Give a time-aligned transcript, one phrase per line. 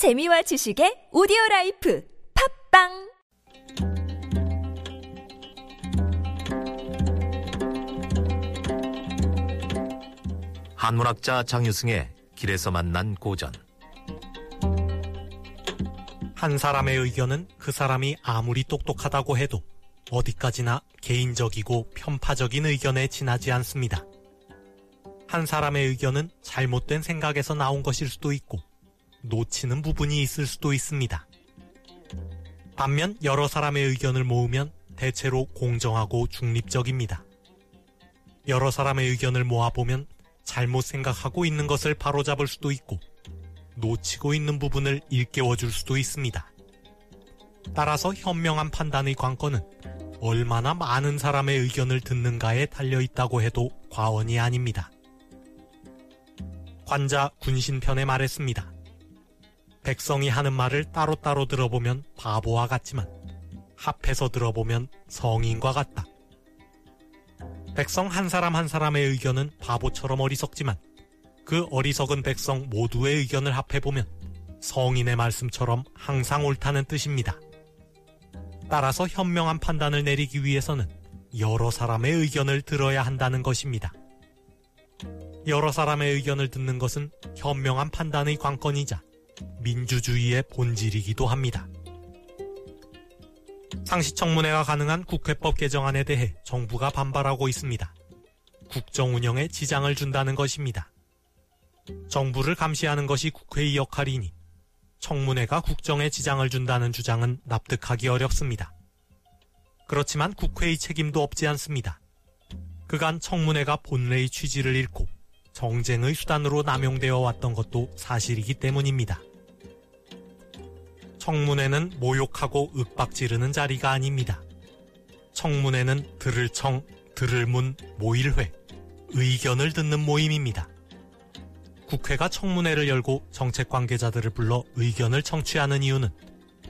[0.00, 2.02] 재미와 지식의 오디오 라이프
[2.72, 3.10] 팟빵
[10.74, 13.52] 한문학자 장유승의 길에서 만난 고전
[16.34, 19.62] 한 사람의 의견은 그 사람이 아무리 똑똑하다고 해도
[20.10, 24.06] 어디까지나 개인적이고 편파적인 의견에 지나지 않습니다.
[25.28, 28.69] 한 사람의 의견은 잘못된 생각에서 나온 것일 수도 있고
[29.22, 31.26] 놓치는 부분이 있을 수도 있습니다.
[32.76, 37.24] 반면 여러 사람의 의견을 모으면 대체로 공정하고 중립적입니다.
[38.48, 40.06] 여러 사람의 의견을 모아보면
[40.44, 42.98] 잘못 생각하고 있는 것을 바로잡을 수도 있고
[43.76, 46.50] 놓치고 있는 부분을 일깨워 줄 수도 있습니다.
[47.74, 49.60] 따라서 현명한 판단의 관건은
[50.20, 54.90] 얼마나 많은 사람의 의견을 듣는가에 달려 있다고 해도 과언이 아닙니다.
[56.86, 58.79] 관자 군신편에 말했습니다.
[59.82, 63.08] 백성이 하는 말을 따로따로 들어보면 바보와 같지만
[63.76, 66.04] 합해서 들어보면 성인과 같다.
[67.74, 70.76] 백성 한 사람 한 사람의 의견은 바보처럼 어리석지만
[71.44, 74.06] 그 어리석은 백성 모두의 의견을 합해보면
[74.60, 77.40] 성인의 말씀처럼 항상 옳다는 뜻입니다.
[78.68, 80.86] 따라서 현명한 판단을 내리기 위해서는
[81.38, 83.92] 여러 사람의 의견을 들어야 한다는 것입니다.
[85.46, 89.02] 여러 사람의 의견을 듣는 것은 현명한 판단의 관건이자
[89.60, 91.68] 민주주의의 본질이기도 합니다.
[93.86, 97.94] 상시청문회가 가능한 국회법 개정안에 대해 정부가 반발하고 있습니다.
[98.70, 100.92] 국정 운영에 지장을 준다는 것입니다.
[102.08, 104.32] 정부를 감시하는 것이 국회의 역할이니
[105.00, 108.72] 청문회가 국정에 지장을 준다는 주장은 납득하기 어렵습니다.
[109.88, 112.00] 그렇지만 국회의 책임도 없지 않습니다.
[112.86, 115.06] 그간 청문회가 본래의 취지를 잃고
[115.52, 119.20] 정쟁의 수단으로 남용되어 왔던 것도 사실이기 때문입니다.
[121.20, 124.42] 청문회는 모욕하고 윽박지르는 자리가 아닙니다.
[125.34, 126.82] 청문회는 들을 청,
[127.14, 128.50] 들을 문, 모일회,
[129.10, 130.68] 의견을 듣는 모임입니다.
[131.86, 136.08] 국회가 청문회를 열고 정책 관계자들을 불러 의견을 청취하는 이유는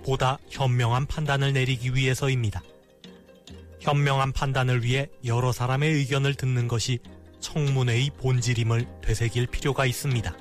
[0.04, 2.62] 보다 현명한 판단을 내리기 위해서입니다.
[3.80, 6.98] 현명한 판단을 위해 여러 사람의 의견을 듣는 것이
[7.40, 10.36] 청문회의 본질임을 되새길 필요가 있습니다.